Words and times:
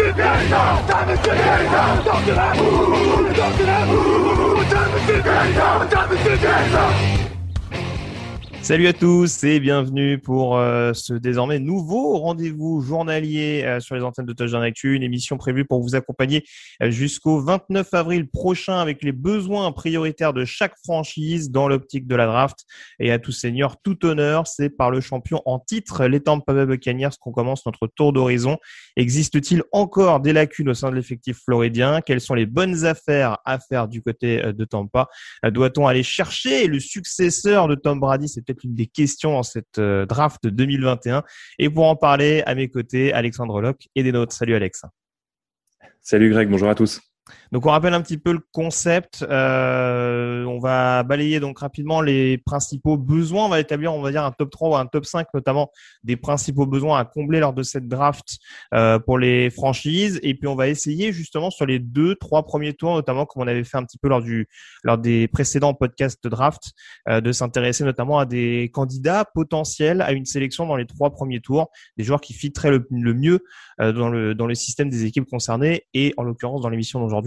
Time 0.00 0.08
is 0.08 0.14
ticking 0.14 0.48
down. 0.48 0.86
Time 0.86 1.10
is 1.10 1.18
ticking 1.18 1.36
down. 1.36 2.04
Time 2.04 2.18
is 2.18 2.26
ticking 5.06 5.22
down. 5.22 5.90
Time 5.90 6.12
is 6.12 6.22
ticking 6.22 6.42
down. 6.42 6.70
Time 6.70 7.24
is. 7.24 7.29
Salut 8.62 8.86
à 8.88 8.92
tous 8.92 9.42
et 9.42 9.58
bienvenue 9.58 10.18
pour 10.18 10.58
euh, 10.58 10.92
ce 10.92 11.14
désormais 11.14 11.58
nouveau 11.58 12.18
rendez-vous 12.18 12.82
journalier 12.82 13.62
euh, 13.64 13.80
sur 13.80 13.94
les 13.94 14.02
antennes 14.02 14.26
de 14.26 14.34
Touchdown 14.34 14.62
Actu, 14.62 14.94
une 14.94 15.02
émission 15.02 15.38
prévue 15.38 15.64
pour 15.64 15.82
vous 15.82 15.96
accompagner 15.96 16.44
euh, 16.82 16.90
jusqu'au 16.90 17.40
29 17.40 17.92
avril 17.94 18.28
prochain 18.28 18.78
avec 18.78 19.02
les 19.02 19.12
besoins 19.12 19.72
prioritaires 19.72 20.34
de 20.34 20.44
chaque 20.44 20.74
franchise 20.84 21.50
dans 21.50 21.68
l'optique 21.68 22.06
de 22.06 22.14
la 22.14 22.26
draft. 22.26 22.66
Et 23.00 23.10
à 23.10 23.18
tous 23.18 23.32
seigneurs, 23.32 23.80
tout 23.82 24.04
honneur, 24.04 24.46
c'est 24.46 24.68
par 24.68 24.90
le 24.90 25.00
champion 25.00 25.40
en 25.46 25.58
titre, 25.58 26.04
les 26.04 26.20
Tampa 26.20 26.52
Bay 26.52 26.66
Buccaneers, 26.66 27.16
qu'on 27.18 27.32
commence 27.32 27.64
notre 27.64 27.86
tour 27.86 28.12
d'horizon. 28.12 28.58
Existe-t-il 28.94 29.62
encore 29.72 30.20
des 30.20 30.34
lacunes 30.34 30.68
au 30.68 30.74
sein 30.74 30.90
de 30.90 30.96
l'effectif 30.96 31.38
floridien? 31.38 32.02
Quelles 32.02 32.20
sont 32.20 32.34
les 32.34 32.46
bonnes 32.46 32.84
affaires 32.84 33.38
à 33.46 33.58
faire 33.58 33.88
du 33.88 34.02
côté 34.02 34.52
de 34.52 34.64
Tampa? 34.66 35.08
Doit-on 35.44 35.86
aller 35.86 36.02
chercher 36.02 36.66
le 36.66 36.78
successeur 36.78 37.66
de 37.66 37.74
Tom 37.74 37.98
Brady? 37.98 38.28
Peut-être 38.54 38.64
une 38.64 38.74
des 38.74 38.86
questions 38.86 39.32
dans 39.32 39.42
cette 39.42 39.78
euh, 39.78 40.06
draft 40.06 40.46
2021. 40.46 41.22
Et 41.58 41.70
pour 41.70 41.86
en 41.86 41.96
parler, 41.96 42.42
à 42.46 42.54
mes 42.54 42.68
côtés, 42.68 43.12
Alexandre 43.12 43.60
Locke 43.60 43.88
et 43.94 44.02
des 44.02 44.12
nôtres. 44.12 44.32
Salut 44.32 44.54
Alex. 44.54 44.82
Salut 46.02 46.30
Greg, 46.30 46.48
bonjour 46.48 46.68
à 46.68 46.74
tous. 46.74 47.09
Donc 47.52 47.66
on 47.66 47.70
rappelle 47.70 47.94
un 47.94 48.02
petit 48.02 48.18
peu 48.18 48.32
le 48.32 48.40
concept. 48.52 49.24
Euh, 49.28 50.44
on 50.44 50.58
va 50.58 51.02
balayer 51.02 51.40
donc 51.40 51.58
rapidement 51.58 52.00
les 52.00 52.38
principaux 52.38 52.96
besoins. 52.96 53.46
On 53.46 53.48
va 53.48 53.60
établir, 53.60 53.92
on 53.92 54.02
va 54.02 54.10
dire, 54.10 54.24
un 54.24 54.32
top 54.32 54.50
3 54.50 54.68
ou 54.70 54.76
un 54.76 54.86
top 54.86 55.04
5 55.04 55.26
notamment 55.34 55.70
des 56.04 56.16
principaux 56.16 56.66
besoins 56.66 56.98
à 56.98 57.04
combler 57.04 57.40
lors 57.40 57.52
de 57.52 57.62
cette 57.62 57.88
draft 57.88 58.38
euh, 58.74 58.98
pour 58.98 59.18
les 59.18 59.50
franchises. 59.50 60.20
Et 60.22 60.34
puis 60.34 60.46
on 60.48 60.54
va 60.54 60.68
essayer 60.68 61.12
justement 61.12 61.50
sur 61.50 61.66
les 61.66 61.78
deux, 61.78 62.14
trois 62.14 62.44
premiers 62.44 62.74
tours, 62.74 62.94
notamment 62.94 63.26
comme 63.26 63.42
on 63.42 63.46
avait 63.46 63.64
fait 63.64 63.76
un 63.76 63.84
petit 63.84 63.98
peu 63.98 64.08
lors 64.08 64.22
du 64.22 64.48
lors 64.84 64.98
des 64.98 65.28
précédents 65.28 65.74
podcasts 65.74 66.22
de 66.22 66.28
draft, 66.28 66.72
euh, 67.08 67.20
de 67.20 67.32
s'intéresser 67.32 67.84
notamment 67.84 68.18
à 68.18 68.26
des 68.26 68.70
candidats 68.72 69.24
potentiels 69.24 70.02
à 70.02 70.12
une 70.12 70.24
sélection 70.24 70.66
dans 70.66 70.76
les 70.76 70.86
trois 70.86 71.10
premiers 71.10 71.40
tours, 71.40 71.70
des 71.96 72.04
joueurs 72.04 72.20
qui 72.20 72.32
fitteraient 72.32 72.70
le, 72.70 72.86
le 72.90 73.14
mieux 73.14 73.44
euh, 73.80 73.92
dans 73.92 74.08
le 74.08 74.34
dans 74.34 74.46
le 74.46 74.54
système 74.54 74.90
des 74.90 75.04
équipes 75.04 75.28
concernées 75.28 75.86
et 75.94 76.14
en 76.16 76.22
l'occurrence 76.22 76.60
dans 76.60 76.68
l'émission 76.68 77.00
d'aujourd'hui 77.00 77.19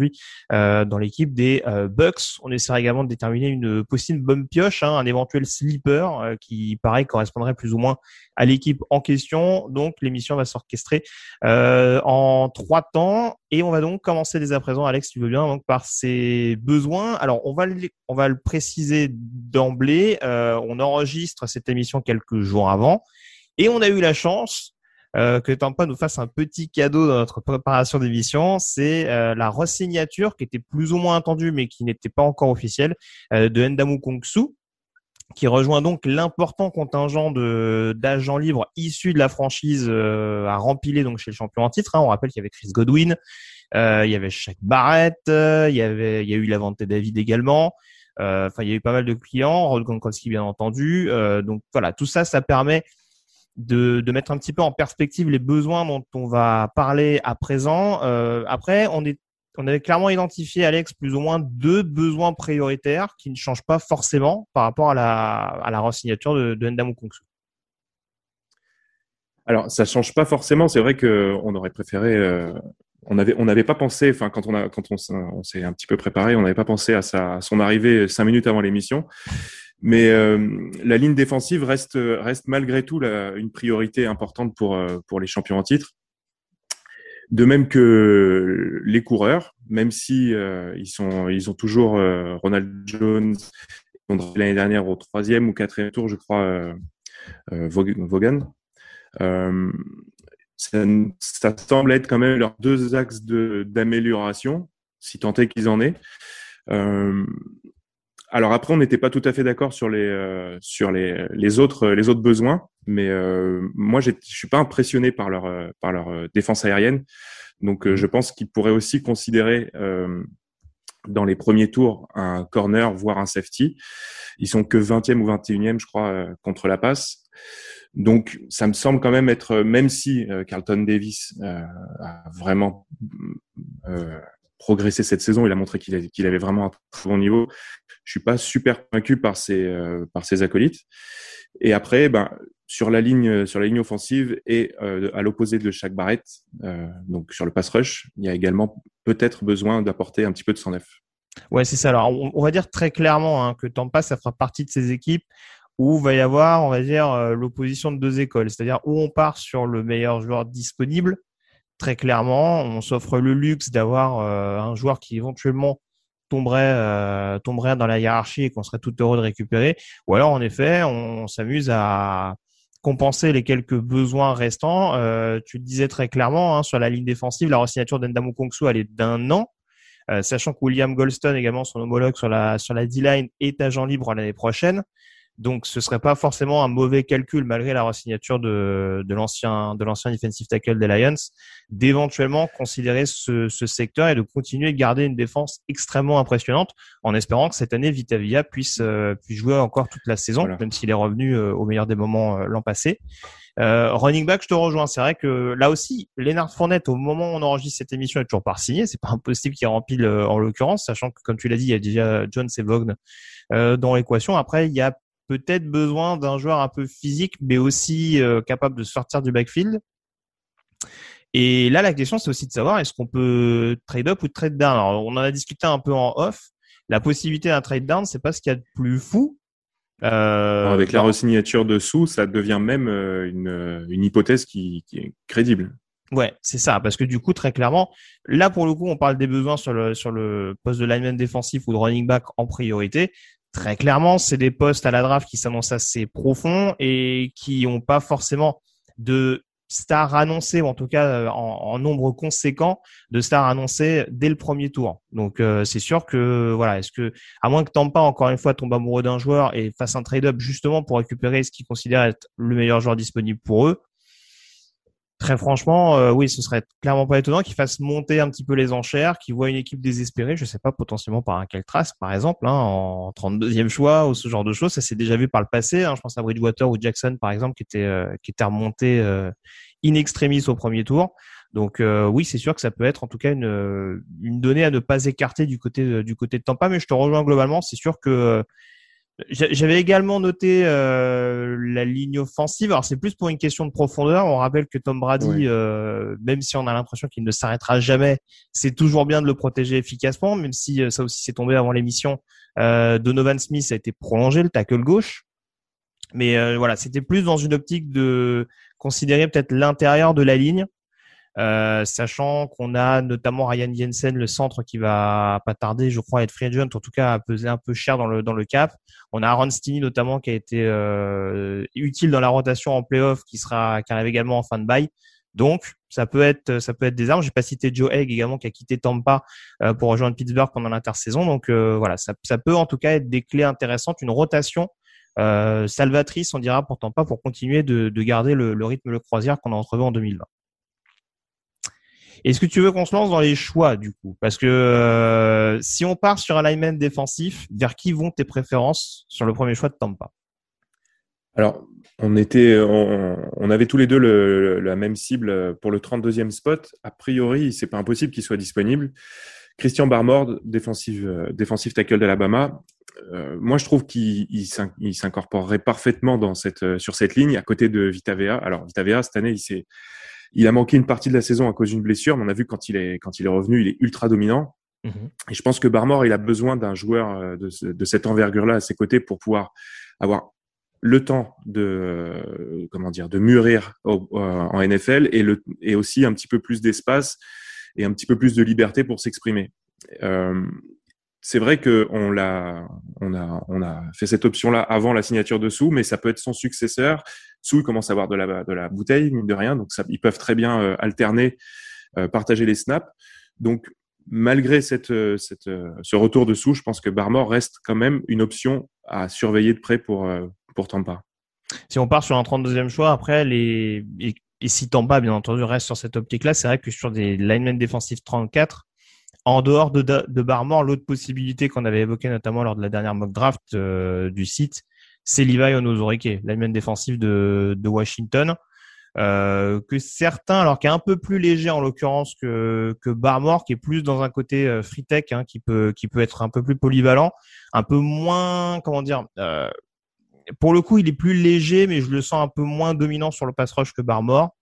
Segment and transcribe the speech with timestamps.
[0.51, 2.37] euh, dans l'équipe des euh, Bucks.
[2.41, 6.77] On essaiera également de déterminer une possible bonne pioche, hein, un éventuel sleeper euh, qui,
[6.81, 7.97] pareil, correspondrait plus ou moins
[8.35, 9.67] à l'équipe en question.
[9.69, 11.03] Donc, l'émission va s'orchestrer
[11.43, 15.45] en trois temps et on va donc commencer dès à présent, Alex, tu veux bien,
[15.45, 17.13] donc par ses besoins.
[17.15, 17.65] Alors, on va
[18.07, 20.17] on va le préciser d'emblée.
[20.21, 23.03] on enregistre cette émission quelques jours avant.
[23.57, 24.72] Et on a eu la chance
[25.15, 28.57] euh, que Tampa nous fasse un petit cadeau dans notre préparation d'émission.
[28.57, 32.49] C'est euh, la resignature qui était plus ou moins attendue, mais qui n'était pas encore
[32.49, 32.95] officielle,
[33.31, 34.55] euh, de Ndamu Kongsu,
[35.35, 41.17] qui rejoint donc l'important contingent de d'agents libres issus de la franchise à rempiler donc
[41.19, 41.95] chez le champion en titre.
[41.95, 41.99] Hein.
[42.01, 43.15] On rappelle qu'il y avait Chris Godwin,
[43.73, 47.73] il y avait Shaq Barrett, il y avait il y a eu Lavante David également.
[48.19, 51.09] Enfin, il y a eu pas mal de clients, Rod Gronkowski bien entendu.
[51.43, 52.83] donc voilà, tout ça, ça permet
[53.55, 57.35] de, de, mettre un petit peu en perspective les besoins dont on va parler à
[57.35, 58.01] présent.
[58.03, 59.19] Euh, après, on est
[59.57, 63.79] on avait clairement identifié, Alex, plus ou moins deux besoins prioritaires qui ne changent pas
[63.79, 67.21] forcément par rapport à la, à la re-signature de, de Kongsu.
[69.45, 70.67] Alors, ça change pas forcément.
[70.67, 72.15] C'est vrai qu'on aurait préféré.
[72.15, 72.53] Euh,
[73.05, 74.09] on avait, on n'avait pas pensé.
[74.09, 76.65] Enfin, quand on a, quand on, on s'est un petit peu préparé, on n'avait pas
[76.65, 79.05] pensé à, sa, à son arrivée cinq minutes avant l'émission.
[79.85, 84.99] Mais euh, la ligne défensive reste, reste malgré tout la, une priorité importante pour, euh,
[85.07, 85.91] pour les champions en titre.
[87.31, 91.99] De même que les coureurs, même si euh, ils sont, ils ont toujours
[92.41, 93.35] Ronald Jones
[94.35, 96.75] l'année dernière au troisième ou quatrième tour, je crois,
[97.51, 98.53] Vaughan.
[99.19, 100.85] Ça,
[101.19, 104.69] ça, semble être quand même leurs deux axes d'amélioration,
[104.99, 105.95] si tant est qu'ils en aient.
[108.35, 111.59] Alors après, on n'était pas tout à fait d'accord sur les euh, sur les, les
[111.59, 115.91] autres les autres besoins, mais euh, moi je suis pas impressionné par leur euh, par
[115.91, 117.05] leur défense aérienne,
[117.61, 119.71] donc je pense qu'ils pourraient aussi considérer
[121.07, 123.77] dans les premiers tours un corner voire un safety.
[124.39, 127.23] Ils sont que 20e ou 21e, je crois, contre la passe.
[127.93, 132.87] Donc, ça me semble quand même être, même si Carlton Davis a vraiment
[134.63, 137.49] progressé cette saison, il a montré qu'il avait vraiment un très bon niveau.
[138.05, 139.69] Je suis pas super convaincu par ses
[140.13, 140.79] par ses acolytes.
[141.59, 142.29] Et après, ben,
[142.73, 146.23] sur la ligne sur la ligne offensive et euh, à l'opposé de Shaq Barrett,
[146.63, 150.43] euh, donc sur le pass rush, il y a également peut-être besoin d'apporter un petit
[150.43, 150.83] peu de 109.
[151.51, 151.89] Ouais, c'est ça.
[151.89, 155.23] Alors, on, va dire très clairement hein, que Tampa, ça fera partie de ces équipes
[155.77, 158.49] où va y avoir, on va dire, euh, l'opposition de deux écoles.
[158.49, 161.17] C'est-à-dire où on part sur le meilleur joueur disponible.
[161.77, 165.79] Très clairement, on s'offre le luxe d'avoir un joueur qui éventuellement
[166.33, 169.77] tomberait, euh, tomberait dans la hiérarchie et qu'on serait tout heureux de récupérer.
[170.07, 172.35] Ou alors, en effet, on, s'amuse à
[172.81, 174.95] compenser les quelques besoins restants.
[174.95, 178.65] Euh, tu le disais très clairement, hein, sur la ligne défensive, la signature d'Endamu Kongsu,
[178.67, 179.47] elle d'un an.
[180.11, 183.85] Euh, sachant que William Goldstone, également son homologue sur la sur la D-line, est agent
[183.85, 184.83] libre l'année prochaine.
[185.39, 189.83] Donc ce serait pas forcément un mauvais calcul malgré la signature de, de l'ancien de
[189.83, 191.15] l'ancien defensive tackle des Lions
[191.69, 197.15] d'éventuellement considérer ce, ce, secteur et de continuer de garder une défense extrêmement impressionnante en
[197.15, 200.91] espérant que cette année Vitavia puisse euh, puisse jouer encore toute la saison même s'il
[200.91, 202.99] est revenu euh, au meilleur des moments euh, l'an passé.
[203.57, 204.85] running back, je te rejoins.
[204.85, 208.25] C'est vrai que là aussi, Leonard Fournette, au moment où on enregistre cette émission, est
[208.25, 208.87] toujours pas signé.
[208.87, 211.73] C'est pas impossible qu'il rempile en l'occurrence, sachant que comme tu l'as dit, il y
[211.73, 212.95] a déjà John Sevogn
[213.51, 214.37] dans l'équation.
[214.37, 214.97] Après, il y a
[215.27, 219.79] peut-être besoin d'un joueur un peu physique, mais aussi euh, capable de sortir du backfield.
[221.33, 224.57] Et là, la question, c'est aussi de savoir est-ce qu'on peut trade up ou trade
[224.57, 224.73] down?
[224.73, 226.39] Alors, on en a discuté un peu en off.
[226.89, 229.37] La possibilité d'un trade down, c'est pas ce qu'il y a de plus fou.
[230.03, 235.13] Euh, Avec la resignature dessous, ça devient même euh, une, une hypothèse qui, qui, est
[235.27, 235.75] crédible.
[236.11, 237.89] Ouais, c'est ça, parce que du coup, très clairement,
[238.27, 241.15] là pour le coup, on parle des besoins sur le sur le poste de lineman
[241.15, 243.11] défensif ou de running back en priorité.
[243.53, 247.81] Très clairement, c'est des postes à la draft qui s'annoncent assez profonds et qui n'ont
[247.81, 248.61] pas forcément
[248.97, 254.29] de stars annoncées, ou en tout cas euh, en, nombre conséquent de stars annoncées dès
[254.29, 255.01] le premier tour.
[255.11, 258.53] Donc euh, c'est sûr que voilà, est-ce que à moins que Tampa encore une fois
[258.53, 262.27] tombe amoureux d'un joueur et fasse un trade-up justement pour récupérer ce qu'il considère être
[262.37, 263.81] le meilleur joueur disponible pour eux,
[265.23, 268.55] très franchement, euh, oui, ce serait clairement pas étonnant qu'ils fassent monter un petit peu
[268.55, 272.13] les enchères, qu'ils voient une équipe désespérée, je sais pas, potentiellement par un trace, par
[272.13, 274.73] exemple, hein, en 32e choix ou ce genre de choses.
[274.73, 275.85] Ça s'est déjà vu par le passé.
[275.85, 275.95] Hein.
[275.95, 279.31] je pense à Bridgewater ou Jackson, par exemple, qui était euh, qui remonté euh,
[279.85, 281.13] in extremis au premier tour.
[281.53, 284.79] Donc oui, c'est sûr que ça peut être en tout cas une, donnée à ne
[284.79, 287.61] pas écarter du côté du côté de Tampa, mais je te rejoins globalement.
[287.61, 288.43] C'est sûr que
[289.29, 292.71] j'avais également noté euh, la ligne offensive.
[292.71, 294.25] Alors c'est plus pour une question de profondeur.
[294.25, 298.17] On rappelle que Tom Brady, euh, même si on a l'impression qu'il ne s'arrêtera jamais,
[298.53, 300.35] c'est toujours bien de le protéger efficacement.
[300.35, 302.19] Même si euh, ça aussi s'est tombé avant l'émission,
[302.57, 305.25] Donovan Smith a été prolongé, le tackle gauche.
[306.13, 310.67] Mais voilà, c'était plus dans une optique de considérer peut-être l'intérieur de la ligne
[311.39, 316.21] euh, sachant qu'on a notamment Ryan Jensen, le centre qui va pas tarder, je crois,
[316.23, 318.45] être free agent, en tout cas à peser un peu cher dans le dans le
[318.45, 318.75] cap.
[319.11, 323.23] On a Aaron Stinney notamment qui a été euh, utile dans la rotation en playoff,
[323.23, 324.89] qui sera qui arrive également en fin de bail.
[325.33, 327.23] Donc ça peut être ça peut être des armes.
[327.23, 329.23] J'ai pas cité Joe Egg également qui a quitté Tampa
[329.63, 331.25] euh, pour rejoindre Pittsburgh pendant l'intersaison.
[331.25, 334.69] Donc voilà, ça, ça peut en tout cas être des clés intéressantes, une rotation
[335.17, 339.39] salvatrice, on dira pourtant pas pour continuer de, de garder le, le rythme le croisière
[339.41, 340.25] qu'on a entrevu en 2020.
[342.23, 344.15] Est-ce que tu veux qu'on se lance dans les choix du coup?
[344.21, 349.05] Parce que euh, si on part sur un lineman défensif, vers qui vont tes préférences
[349.09, 350.11] sur le premier choix de Tampa?
[351.35, 351.65] Alors,
[351.99, 353.97] on était, on, avait tous les deux
[354.59, 356.69] la même cible pour le 32e spot.
[356.83, 358.93] A priori, c'est pas impossible qu'il soit disponible.
[359.57, 362.61] Christian Barmord, défensif, défensif tackle d'Alabama.
[363.11, 367.81] Euh, moi, je trouve qu'il s'incorporerait parfaitement dans cette, sur cette ligne à côté de
[367.81, 368.35] Vitavea.
[368.37, 369.65] Alors, Vitavea, cette année, il s'est
[370.35, 372.33] il a manqué une partie de la saison à cause d'une blessure, mais on a
[372.33, 374.55] vu quand il est quand il est revenu, il est ultra dominant.
[374.83, 375.09] Mhm.
[375.29, 378.55] Et je pense que Barmore, il a besoin d'un joueur euh, de, de cette envergure-là
[378.55, 379.53] à ses côtés pour pouvoir
[379.99, 380.31] avoir
[380.81, 386.13] le temps de euh, comment dire de mûrir en NFL et le et aussi un
[386.13, 387.17] petit peu plus d'espace
[387.75, 389.51] et un petit peu plus de liberté pour s'exprimer.
[390.01, 390.45] Euh,
[391.25, 392.67] c'est vrai que on l'a,
[392.99, 396.09] on a, on a fait cette option-là avant la signature de Sou, mais ça peut
[396.09, 397.01] être son successeur.
[397.41, 400.17] Sou commence à avoir de la, de la bouteille, mine de rien, donc ils peuvent
[400.17, 401.37] très bien euh, alterner,
[401.97, 402.85] euh, partager les snaps.
[403.39, 403.67] Donc
[404.05, 405.49] malgré cette, euh, cette,
[405.81, 409.53] ce retour de Sou, je pense que Barmore reste quand même une option à surveiller
[409.53, 410.09] de près pour,
[410.55, 411.03] pour Tampa.
[411.69, 413.85] Si on part sur un 32e choix, après les
[414.43, 417.57] et, si Tampa bien entendu reste sur cette optique-là, c'est vrai que sur des linemen
[417.57, 418.67] défensifs 34
[419.25, 422.93] en dehors de, de Barmore, l'autre possibilité qu'on avait évoquée notamment lors de la dernière
[422.93, 424.63] mock draft euh, du site,
[425.05, 428.35] c'est Levi Onozorike, lineman défensif de, de Washington.
[428.99, 433.43] Euh, que certains, alors qui est un peu plus léger en l'occurrence que que Barmore,
[433.43, 436.21] qui est plus dans un côté euh, free tech, hein, qui peut qui peut être
[436.21, 437.11] un peu plus polyvalent,
[437.53, 439.05] un peu moins, comment dire.
[439.17, 439.49] Euh,
[440.39, 443.11] pour le coup, il est plus léger, mais je le sens un peu moins dominant
[443.11, 444.35] sur le pass rush que Barmore.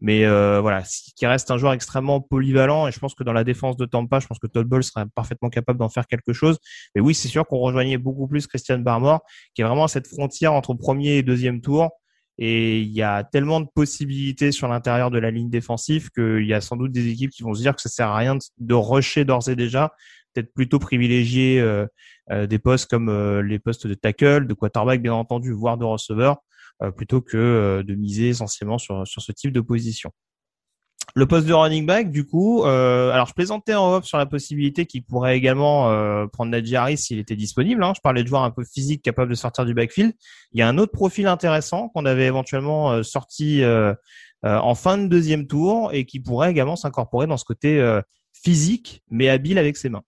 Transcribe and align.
Mais 0.00 0.24
euh, 0.26 0.60
voilà, 0.60 0.82
qui 1.16 1.24
reste 1.24 1.50
un 1.50 1.56
joueur 1.56 1.72
extrêmement 1.72 2.20
polyvalent 2.20 2.88
et 2.88 2.92
je 2.92 2.98
pense 2.98 3.14
que 3.14 3.24
dans 3.24 3.32
la 3.32 3.44
défense 3.44 3.76
de 3.76 3.86
Tampa, 3.86 4.20
je 4.20 4.26
pense 4.26 4.38
que 4.38 4.46
Todd 4.46 4.66
Ball 4.66 4.82
serait 4.82 5.06
parfaitement 5.14 5.48
capable 5.48 5.78
d'en 5.78 5.88
faire 5.88 6.06
quelque 6.06 6.32
chose. 6.32 6.58
Mais 6.94 7.00
oui, 7.00 7.14
c'est 7.14 7.28
sûr 7.28 7.46
qu'on 7.46 7.58
rejoignait 7.58 7.96
beaucoup 7.96 8.26
plus 8.26 8.46
Christian 8.46 8.80
Barmore, 8.80 9.20
qui 9.54 9.62
est 9.62 9.64
vraiment 9.64 9.84
à 9.84 9.88
cette 9.88 10.08
frontière 10.08 10.52
entre 10.52 10.74
premier 10.74 11.16
et 11.16 11.22
deuxième 11.22 11.60
tour. 11.60 11.90
Et 12.36 12.80
il 12.80 12.90
y 12.90 13.02
a 13.02 13.22
tellement 13.22 13.60
de 13.60 13.68
possibilités 13.72 14.50
sur 14.50 14.66
l'intérieur 14.66 15.10
de 15.12 15.18
la 15.18 15.30
ligne 15.30 15.48
défensive 15.48 16.10
qu'il 16.10 16.44
y 16.44 16.52
a 16.52 16.60
sans 16.60 16.76
doute 16.76 16.90
des 16.90 17.08
équipes 17.08 17.30
qui 17.30 17.44
vont 17.44 17.54
se 17.54 17.60
dire 17.60 17.76
que 17.76 17.80
ça 17.80 17.88
sert 17.88 18.08
à 18.08 18.16
rien 18.16 18.36
de 18.58 18.74
rusher 18.74 19.24
d'ores 19.24 19.48
et 19.48 19.54
déjà, 19.54 19.92
peut-être 20.34 20.52
plutôt 20.52 20.78
privilégier 20.78 21.60
euh, 21.60 21.86
euh, 22.30 22.46
des 22.46 22.58
postes 22.58 22.90
comme 22.90 23.08
euh, 23.08 23.42
les 23.42 23.58
postes 23.58 23.86
de 23.86 23.94
tackle, 23.94 24.46
de 24.46 24.54
quarterback 24.54 25.00
bien 25.02 25.14
entendu, 25.14 25.52
voire 25.52 25.78
de 25.78 25.84
receveur, 25.84 26.38
plutôt 26.96 27.20
que 27.20 27.82
de 27.86 27.94
miser 27.94 28.30
essentiellement 28.30 28.78
sur, 28.78 29.06
sur 29.06 29.22
ce 29.22 29.30
type 29.30 29.52
de 29.52 29.60
position. 29.60 30.10
Le 31.16 31.26
poste 31.26 31.46
de 31.46 31.52
running 31.52 31.86
back, 31.86 32.10
du 32.10 32.26
coup, 32.26 32.64
euh, 32.64 33.12
alors 33.12 33.28
je 33.28 33.34
plaisantais 33.34 33.74
en 33.74 33.94
off 33.94 34.04
sur 34.04 34.18
la 34.18 34.26
possibilité 34.26 34.84
qu'il 34.84 35.04
pourrait 35.04 35.36
également 35.36 35.92
euh, 35.92 36.26
prendre 36.26 36.50
Najee 36.50 36.74
Harris 36.74 36.98
s'il 36.98 37.20
était 37.20 37.36
disponible. 37.36 37.84
Hein. 37.84 37.92
Je 37.94 38.00
parlais 38.00 38.24
de 38.24 38.28
joueurs 38.28 38.42
un 38.42 38.50
peu 38.50 38.64
physiques 38.64 39.02
capables 39.02 39.30
de 39.30 39.36
sortir 39.36 39.64
du 39.64 39.74
backfield. 39.74 40.12
Il 40.52 40.58
y 40.58 40.62
a 40.62 40.68
un 40.68 40.76
autre 40.76 40.90
profil 40.90 41.28
intéressant 41.28 41.88
qu'on 41.90 42.04
avait 42.04 42.26
éventuellement 42.26 42.90
euh, 42.90 43.02
sorti 43.04 43.62
euh, 43.62 43.94
en 44.42 44.74
fin 44.74 44.98
de 44.98 45.06
deuxième 45.06 45.46
tour 45.46 45.90
et 45.92 46.04
qui 46.04 46.18
pourrait 46.18 46.50
également 46.50 46.76
s'incorporer 46.76 47.26
dans 47.28 47.36
ce 47.36 47.44
côté 47.46 47.80
physique 48.34 49.02
mais 49.08 49.30
habile 49.30 49.56
avec 49.56 49.78
ses 49.78 49.88
mains. 49.88 50.02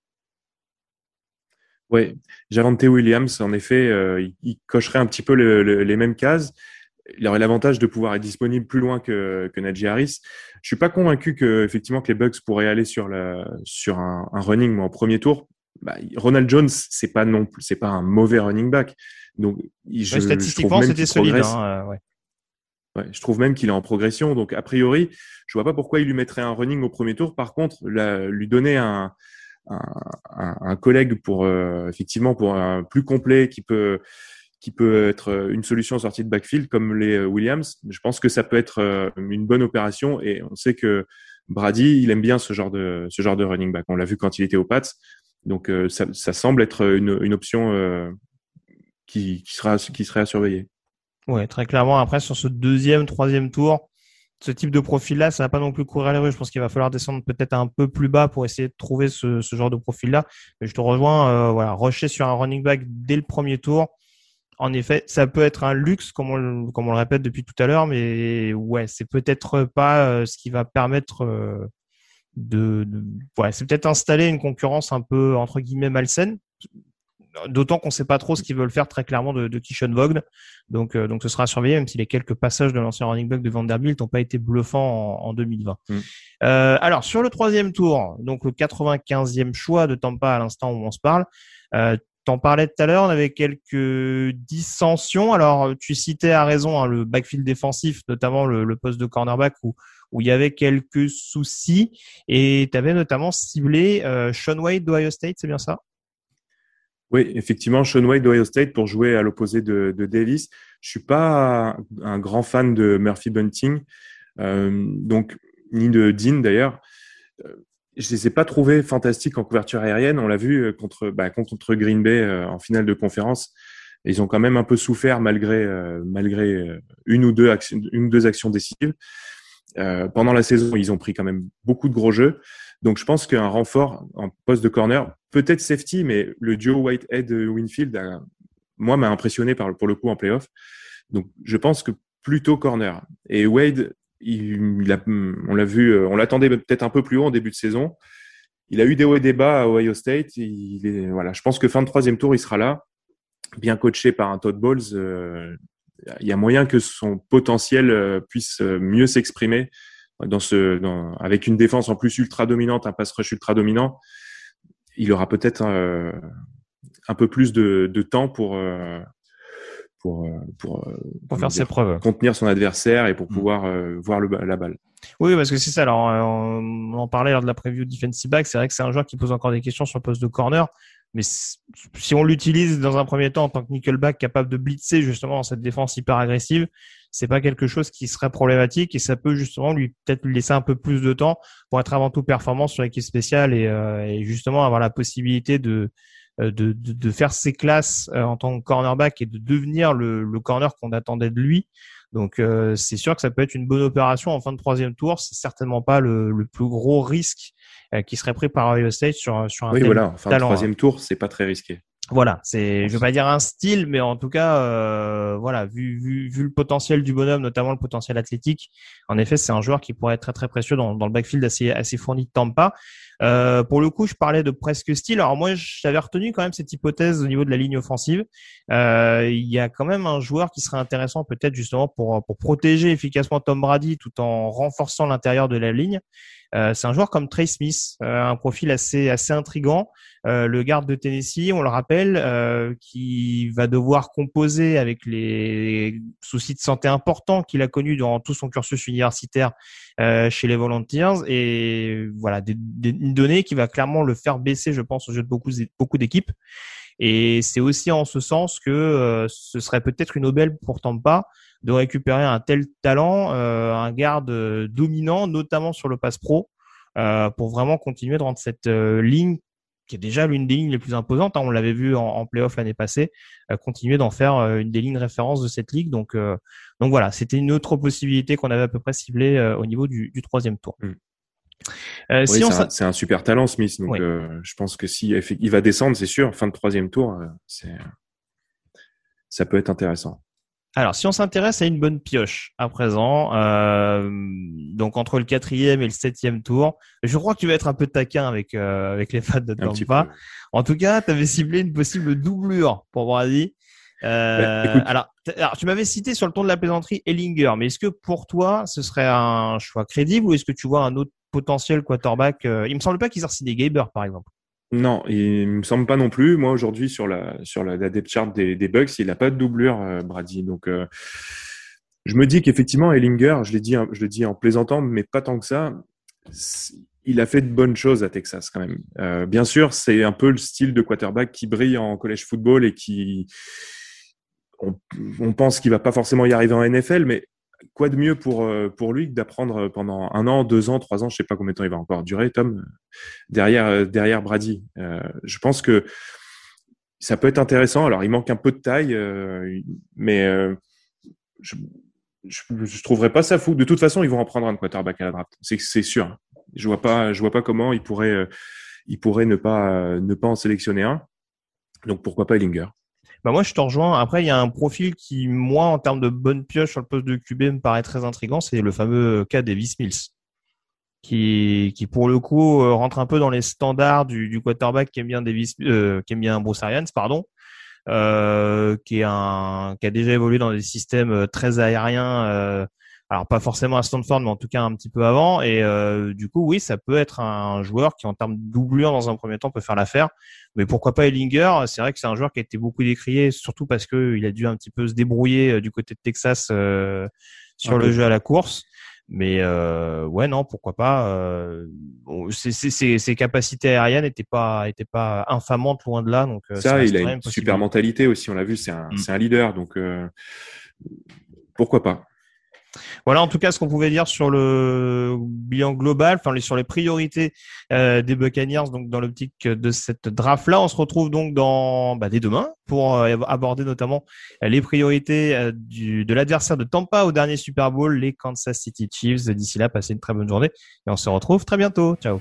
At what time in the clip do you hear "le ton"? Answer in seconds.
306.27-306.43